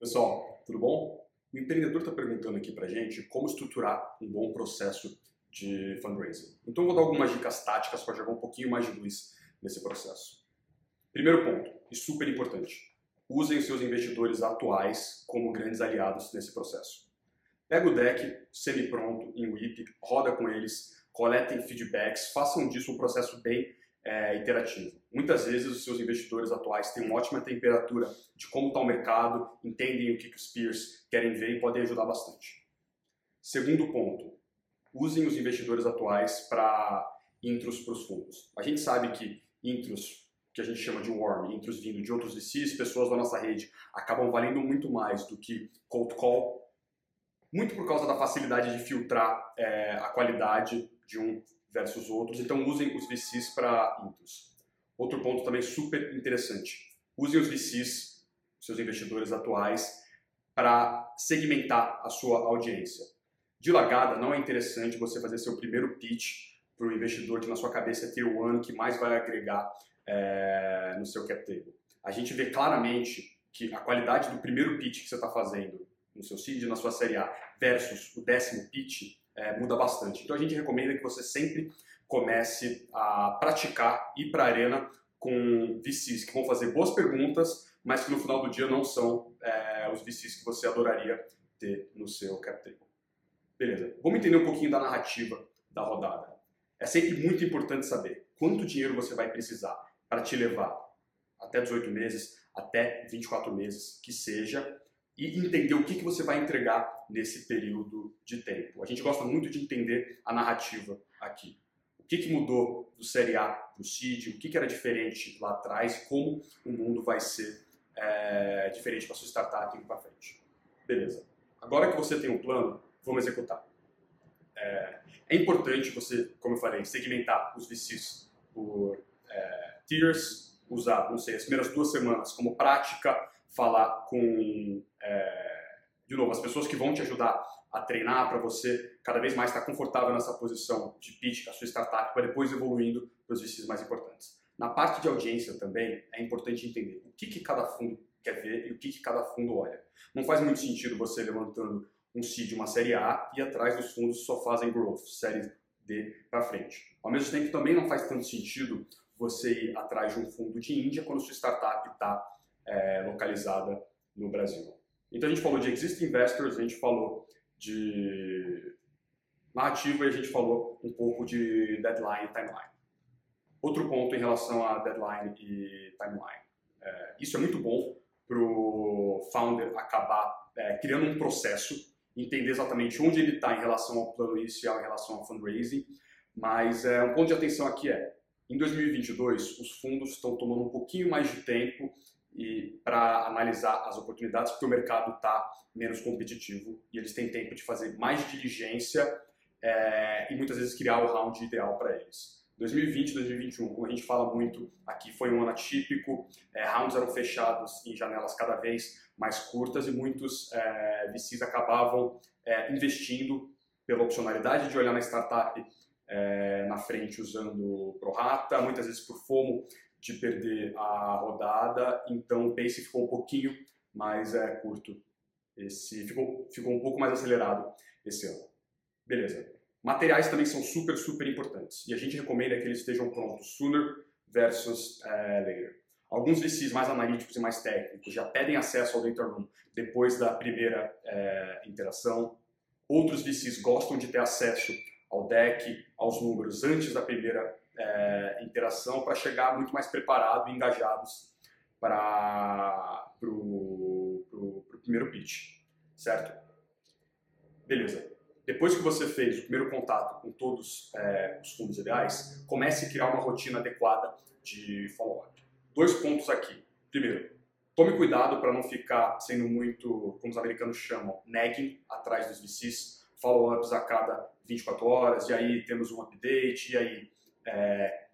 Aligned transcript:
Pessoal, 0.00 0.62
tudo 0.64 0.78
bom? 0.78 1.28
O 1.52 1.58
empreendedor 1.58 2.00
está 2.00 2.10
perguntando 2.10 2.56
aqui 2.56 2.72
para 2.72 2.88
gente 2.88 3.22
como 3.24 3.46
estruturar 3.46 4.16
um 4.22 4.32
bom 4.32 4.50
processo 4.50 5.20
de 5.50 6.00
fundraising. 6.00 6.56
Então, 6.66 6.84
eu 6.84 6.88
vou 6.88 6.96
dar 6.96 7.02
algumas 7.02 7.30
dicas 7.30 7.62
táticas 7.66 8.02
para 8.02 8.14
jogar 8.14 8.32
um 8.32 8.40
pouquinho 8.40 8.70
mais 8.70 8.86
de 8.86 8.98
luz 8.98 9.36
nesse 9.62 9.82
processo. 9.82 10.42
Primeiro 11.12 11.44
ponto, 11.44 11.70
e 11.90 11.96
super 11.96 12.26
importante: 12.26 12.96
usem 13.28 13.58
os 13.58 13.66
seus 13.66 13.82
investidores 13.82 14.42
atuais 14.42 15.22
como 15.26 15.52
grandes 15.52 15.82
aliados 15.82 16.32
nesse 16.32 16.54
processo. 16.54 17.06
Pega 17.68 17.86
o 17.86 17.94
deck 17.94 18.46
semi-pronto 18.50 19.34
em 19.36 19.52
WIP, 19.52 19.84
roda 20.02 20.32
com 20.32 20.48
eles, 20.48 21.04
coletem 21.12 21.60
feedbacks, 21.60 22.32
façam 22.32 22.70
disso 22.70 22.90
um 22.90 22.96
processo 22.96 23.42
bem 23.42 23.76
é, 24.04 24.36
interativo. 24.36 25.00
Muitas 25.12 25.46
vezes 25.46 25.66
os 25.66 25.84
seus 25.84 26.00
investidores 26.00 26.52
atuais 26.52 26.92
têm 26.92 27.04
uma 27.04 27.16
ótima 27.16 27.40
temperatura 27.40 28.08
de 28.36 28.48
como 28.48 28.68
está 28.68 28.80
o 28.80 28.86
mercado, 28.86 29.48
entendem 29.64 30.14
o 30.14 30.18
que, 30.18 30.30
que 30.30 30.36
os 30.36 30.48
peers 30.48 31.06
querem 31.10 31.32
ver 31.32 31.56
e 31.56 31.60
podem 31.60 31.82
ajudar 31.82 32.06
bastante. 32.06 32.66
Segundo 33.42 33.92
ponto, 33.92 34.38
usem 34.92 35.26
os 35.26 35.36
investidores 35.36 35.86
atuais 35.86 36.46
para 36.48 37.06
intros 37.42 37.80
para 37.80 37.92
os 37.92 38.06
fundos. 38.06 38.52
A 38.56 38.62
gente 38.62 38.80
sabe 38.80 39.10
que 39.12 39.42
intros, 39.62 40.28
que 40.52 40.60
a 40.60 40.64
gente 40.64 40.78
chama 40.78 41.00
de 41.00 41.10
warm, 41.10 41.52
intros 41.52 41.80
vindo 41.80 42.02
de 42.02 42.12
outros 42.12 42.34
VCs, 42.34 42.76
pessoas 42.76 43.10
da 43.10 43.16
nossa 43.16 43.38
rede, 43.38 43.70
acabam 43.94 44.30
valendo 44.30 44.60
muito 44.60 44.90
mais 44.90 45.26
do 45.26 45.36
que 45.36 45.70
cold 45.88 46.14
call, 46.14 46.60
muito 47.52 47.74
por 47.74 47.86
causa 47.86 48.06
da 48.06 48.16
facilidade 48.16 48.76
de 48.76 48.84
filtrar 48.84 49.52
é, 49.56 49.92
a 49.92 50.08
qualidade 50.10 50.88
de 51.06 51.18
um 51.18 51.42
versus 51.70 52.10
outros, 52.10 52.40
então 52.40 52.66
usem 52.66 52.96
os 52.96 53.08
VCs 53.08 53.50
para 53.54 54.04
intros. 54.06 54.50
Outro 54.98 55.22
ponto 55.22 55.44
também 55.44 55.62
super 55.62 56.14
interessante, 56.14 56.76
usem 57.16 57.40
os 57.40 57.48
VCs, 57.48 58.26
seus 58.60 58.78
investidores 58.78 59.32
atuais, 59.32 60.00
para 60.54 61.14
segmentar 61.16 62.00
a 62.04 62.10
sua 62.10 62.40
audiência. 62.40 63.04
De 63.58 63.72
largada, 63.72 64.16
não 64.16 64.34
é 64.34 64.38
interessante 64.38 64.98
você 64.98 65.20
fazer 65.20 65.38
seu 65.38 65.56
primeiro 65.56 65.98
pitch 65.98 66.50
para 66.76 66.86
o 66.86 66.92
investidor 66.92 67.40
que 67.40 67.48
na 67.48 67.56
sua 67.56 67.70
cabeça 67.70 68.06
é 68.06 68.10
tier 68.10 68.26
one, 68.26 68.60
que 68.60 68.72
mais 68.72 68.98
vai 68.98 69.16
agregar 69.16 69.70
é, 70.06 70.96
no 70.98 71.06
seu 71.06 71.26
cap 71.26 71.44
table. 71.44 71.74
A 72.02 72.10
gente 72.10 72.32
vê 72.32 72.50
claramente 72.50 73.38
que 73.52 73.72
a 73.74 73.80
qualidade 73.80 74.30
do 74.30 74.40
primeiro 74.40 74.78
pitch 74.78 75.02
que 75.02 75.08
você 75.08 75.14
está 75.14 75.30
fazendo 75.30 75.86
no 76.14 76.22
seu 76.22 76.38
seed, 76.38 76.64
na 76.64 76.76
sua 76.76 76.90
série 76.90 77.16
A, 77.16 77.30
versus 77.60 78.16
o 78.16 78.24
décimo 78.24 78.68
pitch, 78.70 79.19
é, 79.36 79.58
muda 79.58 79.76
bastante. 79.76 80.22
Então 80.22 80.36
a 80.36 80.38
gente 80.38 80.54
recomenda 80.54 80.96
que 80.96 81.02
você 81.02 81.22
sempre 81.22 81.72
comece 82.06 82.88
a 82.92 83.38
praticar, 83.40 84.12
ir 84.16 84.30
para 84.30 84.44
a 84.44 84.46
arena 84.46 84.90
com 85.18 85.80
VCs 85.84 86.24
que 86.24 86.32
vão 86.32 86.44
fazer 86.44 86.72
boas 86.72 86.90
perguntas, 86.90 87.70
mas 87.84 88.04
que 88.04 88.10
no 88.10 88.18
final 88.18 88.42
do 88.42 88.50
dia 88.50 88.66
não 88.66 88.82
são 88.82 89.34
é, 89.42 89.90
os 89.92 90.02
VCs 90.02 90.36
que 90.36 90.44
você 90.44 90.66
adoraria 90.66 91.24
ter 91.58 91.90
no 91.94 92.08
seu 92.08 92.38
cap 92.38 92.64
table. 92.64 92.78
Beleza, 93.58 93.94
vamos 94.02 94.18
entender 94.18 94.36
um 94.36 94.46
pouquinho 94.46 94.70
da 94.70 94.80
narrativa 94.80 95.46
da 95.70 95.82
rodada. 95.82 96.34
É 96.78 96.86
sempre 96.86 97.22
muito 97.22 97.44
importante 97.44 97.86
saber 97.86 98.26
quanto 98.38 98.64
dinheiro 98.64 98.94
você 98.94 99.14
vai 99.14 99.30
precisar 99.30 99.78
para 100.08 100.22
te 100.22 100.34
levar 100.34 100.74
até 101.38 101.60
18 101.60 101.90
meses, 101.90 102.40
até 102.54 103.06
24 103.10 103.54
meses, 103.54 104.00
que 104.02 104.12
seja, 104.12 104.79
e 105.20 105.38
entender 105.38 105.74
o 105.74 105.84
que, 105.84 105.96
que 105.96 106.02
você 106.02 106.22
vai 106.22 106.42
entregar 106.42 106.90
nesse 107.10 107.46
período 107.46 108.16
de 108.24 108.38
tempo. 108.38 108.82
A 108.82 108.86
gente 108.86 109.02
gosta 109.02 109.22
muito 109.22 109.50
de 109.50 109.62
entender 109.62 110.18
a 110.24 110.32
narrativa 110.32 110.98
aqui. 111.20 111.60
O 111.98 112.04
que, 112.04 112.16
que 112.16 112.32
mudou 112.32 112.94
do 112.96 113.04
Série 113.04 113.36
A 113.36 113.48
para 113.48 113.82
o 113.82 113.84
CID, 113.84 114.30
o 114.30 114.38
que, 114.38 114.48
que 114.48 114.56
era 114.56 114.66
diferente 114.66 115.36
lá 115.38 115.50
atrás, 115.50 116.06
como 116.08 116.42
o 116.64 116.72
mundo 116.72 117.02
vai 117.02 117.20
ser 117.20 117.66
é, 117.94 118.70
diferente 118.70 119.06
para 119.06 119.14
sua 119.14 119.28
startup 119.28 119.76
indo 119.76 119.86
para 119.86 119.98
frente. 119.98 120.42
Beleza. 120.86 121.22
Agora 121.60 121.90
que 121.90 121.96
você 121.98 122.18
tem 122.18 122.30
um 122.30 122.38
plano, 122.38 122.82
vamos 123.04 123.26
executar. 123.26 123.62
É, 124.56 125.00
é 125.28 125.36
importante 125.36 125.90
você, 125.90 126.34
como 126.40 126.54
eu 126.54 126.58
falei, 126.58 126.82
segmentar 126.86 127.54
os 127.58 127.68
VCs 127.68 128.32
por 128.54 129.04
é, 129.28 129.80
tiers, 129.86 130.58
usar, 130.70 131.10
não 131.10 131.18
sei, 131.18 131.36
as 131.36 131.42
primeiras 131.42 131.74
duas 131.74 131.92
semanas 131.92 132.32
como 132.32 132.56
prática, 132.56 133.30
falar 133.50 134.06
com, 134.08 134.82
é, 135.02 135.60
de 136.06 136.16
novo, 136.16 136.30
as 136.30 136.40
pessoas 136.40 136.66
que 136.66 136.76
vão 136.76 136.92
te 136.92 137.02
ajudar 137.02 137.40
a 137.72 137.80
treinar 137.82 138.28
para 138.28 138.38
você 138.38 138.98
cada 139.02 139.20
vez 139.20 139.34
mais 139.34 139.50
estar 139.50 139.64
confortável 139.64 140.12
nessa 140.12 140.34
posição 140.34 140.96
de 141.00 141.12
pitch 141.12 141.44
com 141.44 141.50
a 141.50 141.54
sua 141.54 141.68
startup 141.68 142.12
para 142.12 142.26
depois 142.26 142.52
evoluindo 142.52 143.08
para 143.26 143.34
os 143.34 143.40
VCs 143.40 143.66
mais 143.66 143.80
importantes. 143.80 144.40
Na 144.58 144.68
parte 144.68 145.00
de 145.00 145.08
audiência 145.08 145.58
também 145.58 146.04
é 146.12 146.22
importante 146.22 146.66
entender 146.66 147.00
o 147.06 147.12
que, 147.12 147.28
que 147.28 147.40
cada 147.40 147.64
fundo 147.64 147.98
quer 148.22 148.42
ver 148.42 148.66
e 148.66 148.72
o 148.72 148.78
que, 148.78 148.90
que 148.90 149.00
cada 149.00 149.24
fundo 149.24 149.56
olha. 149.56 149.80
Não 150.14 150.24
faz 150.24 150.40
muito 150.40 150.58
sentido 150.58 150.98
você 150.98 151.22
levantando 151.22 151.88
um 152.14 152.22
seed, 152.22 152.52
uma 152.54 152.66
série 152.66 152.92
A 152.92 153.30
e 153.36 153.40
atrás 153.40 153.76
dos 153.76 153.94
fundos 153.94 154.26
só 154.26 154.42
fazem 154.42 154.72
growth, 154.72 154.98
série 155.06 155.50
D 155.86 156.24
para 156.30 156.42
frente. 156.42 156.96
Ao 157.02 157.10
mesmo 157.10 157.30
tempo 157.30 157.52
também 157.52 157.74
não 157.74 157.88
faz 157.88 158.08
tanto 158.08 158.24
sentido 158.24 158.84
você 159.16 159.66
ir 159.66 159.76
atrás 159.76 160.14
de 160.14 160.20
um 160.20 160.30
fundo 160.30 160.58
de 160.58 160.86
Índia 160.86 161.04
quando 161.04 161.20
sua 161.20 161.34
startup 161.34 161.88
está 161.88 162.36
é, 162.66 163.06
localizada 163.06 163.80
no 164.16 164.28
Brasil. 164.28 164.79
Então 165.12 165.28
a 165.28 165.32
gente 165.32 165.42
falou 165.42 165.58
de 165.58 165.70
existing 165.70 166.06
investors, 166.06 166.58
a 166.58 166.62
gente 166.62 166.76
falou 166.76 167.26
de 167.58 168.76
narrativa 169.54 170.04
e 170.04 170.08
a 170.08 170.12
gente 170.12 170.28
falou 170.28 170.80
um 170.82 170.92
pouco 170.92 171.24
de 171.24 171.80
deadline 171.82 172.26
e 172.26 172.32
timeline. 172.32 172.70
Outro 173.60 173.88
ponto 173.88 174.14
em 174.14 174.18
relação 174.18 174.64
a 174.66 174.78
deadline 174.78 175.34
e 175.38 175.94
timeline. 175.96 176.44
É, 176.82 177.16
isso 177.20 177.36
é 177.36 177.40
muito 177.40 177.58
bom 177.58 177.98
para 178.26 178.38
o 178.38 179.28
founder 179.32 179.76
acabar 179.76 180.50
é, 180.56 180.78
criando 180.78 181.06
um 181.06 181.18
processo, 181.18 181.74
entender 182.16 182.50
exatamente 182.50 183.02
onde 183.02 183.20
ele 183.20 183.34
está 183.34 183.56
em 183.56 183.60
relação 183.60 183.98
ao 183.98 184.12
plano 184.14 184.38
inicial, 184.38 184.78
em 184.78 184.82
relação 184.82 185.16
ao 185.16 185.26
fundraising, 185.26 185.84
mas 186.34 186.84
é, 186.84 187.02
um 187.02 187.12
ponto 187.12 187.26
de 187.26 187.34
atenção 187.34 187.66
aqui 187.66 187.90
é, 187.90 188.14
em 188.48 188.56
2022, 188.56 189.58
os 189.60 189.80
fundos 189.80 190.10
estão 190.10 190.36
tomando 190.36 190.62
um 190.62 190.68
pouquinho 190.70 191.08
mais 191.08 191.30
de 191.30 191.42
tempo 191.42 191.92
e 192.34 192.80
para 192.84 193.26
analisar 193.26 193.86
as 193.86 193.96
oportunidades, 193.98 194.52
porque 194.52 194.66
o 194.66 194.68
mercado 194.68 195.14
está 195.14 195.50
menos 195.74 196.00
competitivo 196.00 196.82
e 196.92 196.98
eles 196.98 197.12
têm 197.12 197.30
tempo 197.30 197.54
de 197.54 197.62
fazer 197.62 197.96
mais 197.98 198.28
diligência 198.30 199.20
é, 199.62 200.32
e 200.32 200.36
muitas 200.36 200.56
vezes 200.56 200.76
criar 200.76 201.02
o 201.02 201.12
round 201.12 201.44
ideal 201.44 201.76
para 201.78 201.94
eles. 201.96 202.40
2020 202.58 203.14
2021, 203.14 203.74
como 203.74 203.86
a 203.86 203.90
gente 203.90 204.02
fala 204.02 204.34
muito 204.34 204.70
aqui, 204.86 205.10
foi 205.12 205.32
um 205.32 205.40
ano 205.40 205.50
atípico, 205.50 206.28
é, 206.54 206.66
rounds 206.66 206.94
eram 206.94 207.08
fechados 207.08 207.84
em 207.86 207.96
janelas 207.96 208.34
cada 208.34 208.56
vez 208.56 209.08
mais 209.16 209.38
curtas 209.38 209.86
e 209.86 209.92
muitos 209.92 210.52
é, 210.52 211.10
VCs 211.12 211.42
acabavam 211.42 212.20
é, 212.44 212.72
investindo 212.72 213.50
pela 213.86 214.02
opcionalidade 214.02 214.70
de 214.70 214.78
olhar 214.78 214.92
na 214.92 215.00
startup 215.00 215.62
é, 216.06 216.66
na 216.66 216.76
frente 216.76 217.20
usando 217.20 217.96
ProRata, 218.00 218.60
muitas 218.60 218.86
vezes 218.86 219.00
por 219.00 219.16
FOMO 219.26 219.66
de 220.00 220.14
perder 220.14 220.76
a 220.76 221.16
rodada, 221.16 222.02
então 222.08 222.46
o 222.46 222.56
pace 222.56 222.82
ficou 222.82 223.04
um 223.04 223.08
pouquinho 223.08 223.54
mais 223.94 224.34
é, 224.34 224.56
curto. 224.56 224.96
Esse 225.56 226.06
ficou, 226.06 226.48
ficou 226.50 226.72
um 226.72 226.80
pouco 226.80 226.98
mais 226.98 227.12
acelerado 227.12 227.72
esse 228.04 228.26
ano. 228.26 228.48
Beleza. 229.04 229.52
Materiais 229.82 230.28
também 230.28 230.46
são 230.46 230.62
super, 230.62 230.96
super 230.96 231.26
importantes 231.26 231.86
e 231.86 231.94
a 231.94 231.96
gente 231.96 232.16
recomenda 232.16 232.56
que 232.56 232.62
eles 232.62 232.78
estejam 232.78 233.10
prontos 233.10 233.56
sooner 233.56 234.04
versus 234.28 235.04
é, 235.04 235.40
later. 235.40 235.80
Alguns 236.08 236.40
VCs 236.40 236.72
mais 236.72 236.88
analíticos 236.88 237.36
e 237.36 237.40
mais 237.40 237.62
técnicos 237.62 238.12
já 238.12 238.24
pedem 238.24 238.56
acesso 238.56 238.96
ao 238.96 239.02
data 239.02 239.22
room 239.24 239.46
depois 239.74 240.18
da 240.18 240.34
primeira 240.34 240.94
é, 241.04 241.62
interação. 241.66 242.36
Outros 242.88 243.22
VCs 243.22 243.60
gostam 243.60 243.96
de 243.96 244.08
ter 244.08 244.18
acesso 244.18 244.72
ao 245.08 245.28
deck, 245.28 245.84
aos 245.96 246.20
números 246.20 246.64
antes 246.64 246.92
da 246.92 247.02
primeira 247.02 247.58
é, 247.80 248.44
interação 248.44 249.02
para 249.02 249.14
chegar 249.14 249.56
muito 249.56 249.72
mais 249.72 249.86
preparado 249.86 250.48
e 250.48 250.52
engajados 250.52 251.32
para 251.78 253.06
o 253.12 254.64
primeiro 254.82 255.10
pitch, 255.10 255.60
certo? 255.96 256.32
Beleza. 257.66 258.10
Depois 258.44 258.74
que 258.74 258.82
você 258.82 259.06
fez 259.06 259.38
o 259.38 259.42
primeiro 259.42 259.70
contato 259.70 260.20
com 260.20 260.32
todos 260.32 260.90
é, 260.96 261.38
os 261.40 261.52
fundos 261.54 261.78
ideais, 261.78 262.44
comece 262.48 262.86
a 262.86 262.88
criar 262.88 263.06
uma 263.12 263.22
rotina 263.22 263.60
adequada 263.60 264.12
de 264.42 264.88
follow-up. 264.96 265.40
Dois 265.74 265.94
pontos 265.94 266.28
aqui. 266.28 266.64
Primeiro, 266.90 267.30
tome 267.76 267.96
cuidado 267.96 268.40
para 268.40 268.52
não 268.52 268.62
ficar 268.62 269.20
sendo 269.20 269.48
muito, 269.48 270.18
como 270.20 270.32
os 270.32 270.36
americanos 270.36 270.76
chamam, 270.76 271.22
nagging 271.26 271.80
atrás 271.88 272.26
dos 272.26 272.40
VCs, 272.40 273.08
follow-ups 273.20 273.72
a 273.72 273.80
cada 273.82 274.28
24 274.46 274.86
horas, 274.86 275.28
e 275.28 275.34
aí 275.34 275.64
temos 275.64 275.92
um 275.92 276.02
update, 276.02 276.72
e 276.72 276.76
aí 276.76 277.12
é, 277.52 278.08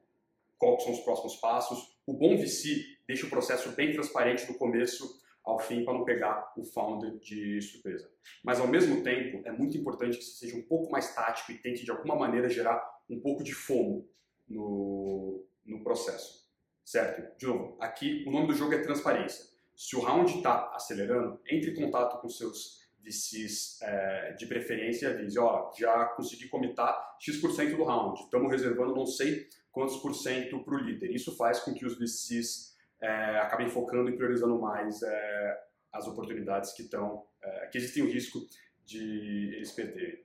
quais 0.59 0.83
são 0.83 0.93
os 0.93 1.01
próximos 1.01 1.37
passos. 1.37 1.97
O 2.07 2.13
bom 2.13 2.37
VC 2.37 2.85
deixa 3.07 3.27
o 3.27 3.31
processo 3.31 3.71
bem 3.73 3.93
transparente 3.93 4.47
do 4.47 4.55
começo 4.55 5.21
ao 5.45 5.61
fim 5.61 5.85
para 5.85 5.95
não 5.95 6.05
pegar 6.05 6.53
o 6.57 6.65
founder 6.65 7.17
de 7.19 7.61
surpresa. 7.63 8.11
Mas 8.43 8.59
ao 8.59 8.67
mesmo 8.67 9.03
tempo, 9.03 9.47
é 9.47 9.53
muito 9.53 9.77
importante 9.77 10.19
que 10.19 10.25
você 10.25 10.47
seja 10.47 10.57
um 10.57 10.63
pouco 10.63 10.91
mais 10.91 11.15
tático 11.15 11.53
e 11.53 11.59
tente 11.59 11.85
de 11.85 11.91
alguma 11.91 12.17
maneira 12.17 12.49
gerar 12.49 12.83
um 13.09 13.21
pouco 13.21 13.45
de 13.45 13.55
fomo 13.55 14.09
no, 14.49 15.47
no 15.65 15.83
processo. 15.85 16.45
Certo? 16.85 17.37
De 17.39 17.47
novo, 17.47 17.77
aqui 17.81 18.25
o 18.27 18.31
nome 18.31 18.49
do 18.49 18.55
jogo 18.55 18.75
é 18.75 18.79
transparência. 18.79 19.45
Se 19.75 19.95
o 19.95 20.01
round 20.01 20.37
está 20.37 20.73
acelerando, 20.75 21.41
entre 21.49 21.71
em 21.71 21.75
contato 21.75 22.21
com 22.21 22.29
seus 22.29 22.86
VCs 23.07 23.81
é, 23.83 24.33
de 24.33 24.47
preferência 24.47 25.11
avise, 25.11 25.39
ó, 25.39 25.73
já 25.79 26.07
consegui 26.07 26.49
comitar 26.49 27.17
X% 27.21 27.77
do 27.77 27.85
round, 27.85 28.21
estamos 28.21 28.51
reservando 28.51 28.95
não 28.95 29.07
sei 29.07 29.47
quantos 29.71 29.97
por 29.99 30.15
cento 30.15 30.65
para 30.65 30.75
o 30.75 30.79
líder. 30.79 31.15
Isso 31.15 31.37
faz 31.37 31.61
com 31.61 31.73
que 31.73 31.87
os 31.87 31.97
VCs 31.99 32.77
é, 33.01 33.39
acabem 33.39 33.69
focando 33.69 34.11
e 34.11 34.17
priorizando 34.17 34.59
mais 34.59 35.03
é, 35.03 35.59
as 35.93 36.07
oportunidades 36.07 36.73
que 36.73 36.83
estão, 36.83 37.25
que 37.71 37.79
existem 37.79 38.03
o 38.03 38.11
risco 38.11 38.41
de 38.85 39.55
eles 39.55 39.73
perderem. 39.73 40.25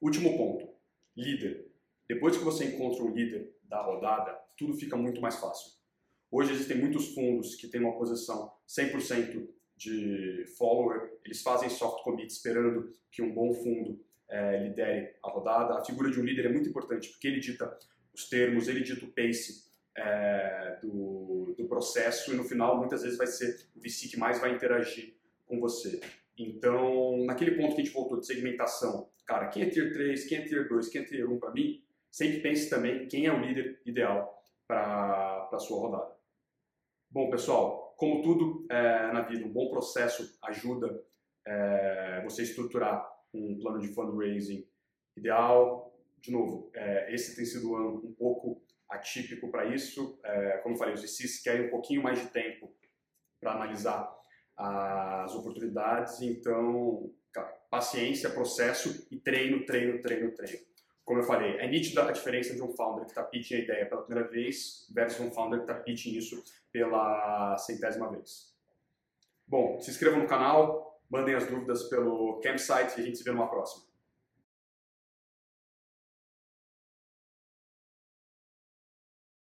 Último 0.00 0.36
ponto, 0.36 0.68
líder. 1.16 1.70
Depois 2.08 2.36
que 2.36 2.44
você 2.44 2.64
encontra 2.64 3.02
o 3.02 3.14
líder 3.14 3.54
da 3.64 3.82
rodada, 3.82 4.38
tudo 4.56 4.74
fica 4.74 4.96
muito 4.96 5.20
mais 5.20 5.36
fácil. 5.36 5.72
Hoje 6.30 6.52
existem 6.52 6.78
muitos 6.78 7.14
fundos 7.14 7.54
que 7.54 7.68
têm 7.68 7.80
uma 7.80 7.96
posição 7.96 8.52
100% 8.68 9.48
de 9.76 10.44
follower, 10.56 11.18
eles 11.24 11.42
fazem 11.42 11.68
soft 11.68 12.02
commit 12.02 12.32
esperando 12.32 12.90
que 13.10 13.22
um 13.22 13.32
bom 13.32 13.52
fundo 13.52 14.00
é, 14.28 14.62
lidere 14.62 15.14
a 15.22 15.30
rodada. 15.30 15.78
A 15.78 15.84
figura 15.84 16.10
de 16.10 16.20
um 16.20 16.24
líder 16.24 16.46
é 16.46 16.48
muito 16.48 16.68
importante 16.68 17.08
porque 17.10 17.28
ele 17.28 17.40
dita 17.40 17.76
os 18.14 18.28
termos, 18.28 18.68
ele 18.68 18.80
dita 18.80 19.04
o 19.04 19.12
pace 19.12 19.66
é, 19.94 20.78
do, 20.82 21.54
do 21.56 21.66
processo 21.66 22.32
e 22.32 22.36
no 22.36 22.44
final 22.44 22.78
muitas 22.78 23.02
vezes 23.02 23.18
vai 23.18 23.26
ser 23.26 23.68
o 23.76 23.80
VC 23.80 24.08
que 24.08 24.18
mais 24.18 24.40
vai 24.40 24.54
interagir 24.54 25.14
com 25.46 25.60
você. 25.60 26.00
Então, 26.38 27.24
naquele 27.24 27.52
ponto 27.52 27.74
que 27.74 27.80
a 27.80 27.84
gente 27.84 27.94
voltou 27.94 28.20
de 28.20 28.26
segmentação, 28.26 29.08
cara, 29.24 29.48
quem 29.48 29.62
é 29.62 29.70
Tier 29.70 29.92
3, 29.92 30.24
quem 30.24 30.38
é 30.38 30.42
Tier 30.42 30.68
2, 30.68 30.88
quem 30.88 31.00
é 31.02 31.04
Tier 31.04 31.30
1 31.30 31.38
para 31.38 31.52
mim, 31.52 31.82
sempre 32.10 32.40
pense 32.40 32.68
também 32.68 33.06
quem 33.08 33.26
é 33.26 33.32
o 33.32 33.40
líder 33.40 33.80
ideal 33.86 34.42
para 34.66 35.48
a 35.52 35.58
sua 35.58 35.80
rodada. 35.80 36.14
Bom, 37.10 37.30
pessoal, 37.30 37.75
como 37.96 38.22
tudo 38.22 38.66
é, 38.70 39.12
na 39.12 39.22
vida, 39.22 39.44
um 39.44 39.52
bom 39.52 39.68
processo 39.70 40.38
ajuda 40.44 41.02
é, 41.46 42.22
você 42.24 42.42
estruturar 42.42 43.06
um 43.32 43.58
plano 43.58 43.80
de 43.80 43.88
fundraising 43.88 44.68
ideal. 45.16 45.98
De 46.18 46.30
novo, 46.30 46.70
é, 46.74 47.12
esse 47.14 47.34
tem 47.34 47.44
sido 47.44 47.70
um 47.70 47.76
ano 47.76 48.02
um 48.04 48.12
pouco 48.12 48.62
atípico 48.88 49.50
para 49.50 49.64
isso. 49.66 50.20
É, 50.24 50.58
como 50.58 50.74
eu 50.74 50.78
falei, 50.78 50.94
os 50.94 51.02
VCs 51.02 51.42
querem 51.42 51.66
um 51.66 51.70
pouquinho 51.70 52.02
mais 52.02 52.20
de 52.20 52.26
tempo 52.28 52.72
para 53.40 53.52
analisar 53.52 54.14
as 54.56 55.34
oportunidades. 55.34 56.20
Então, 56.20 57.12
paciência, 57.70 58.30
processo 58.30 59.06
e 59.10 59.18
treino, 59.18 59.64
treino, 59.64 60.00
treino, 60.02 60.32
treino. 60.34 60.66
Como 61.06 61.20
eu 61.20 61.22
falei, 61.22 61.56
é 61.58 61.68
nítida 61.68 62.02
a 62.02 62.10
diferença 62.10 62.52
de 62.52 62.60
um 62.60 62.72
founder 62.72 63.04
que 63.04 63.12
está 63.12 63.22
pitching 63.22 63.54
a 63.54 63.58
ideia 63.60 63.86
pela 63.86 64.02
primeira 64.02 64.28
vez 64.28 64.88
versus 64.92 65.20
um 65.20 65.30
founder 65.30 65.60
que 65.60 65.70
está 65.70 65.80
pitching 65.80 66.18
isso 66.18 66.42
pela 66.72 67.56
centésima 67.58 68.10
vez. 68.10 68.52
Bom, 69.46 69.80
se 69.80 69.92
inscrevam 69.92 70.18
no 70.18 70.26
canal, 70.26 71.00
mandem 71.08 71.36
as 71.36 71.46
dúvidas 71.46 71.84
pelo 71.84 72.40
campsite 72.40 72.98
e 72.98 73.00
a 73.00 73.04
gente 73.04 73.18
se 73.18 73.22
vê 73.22 73.30
numa 73.30 73.48
próxima. 73.48 73.85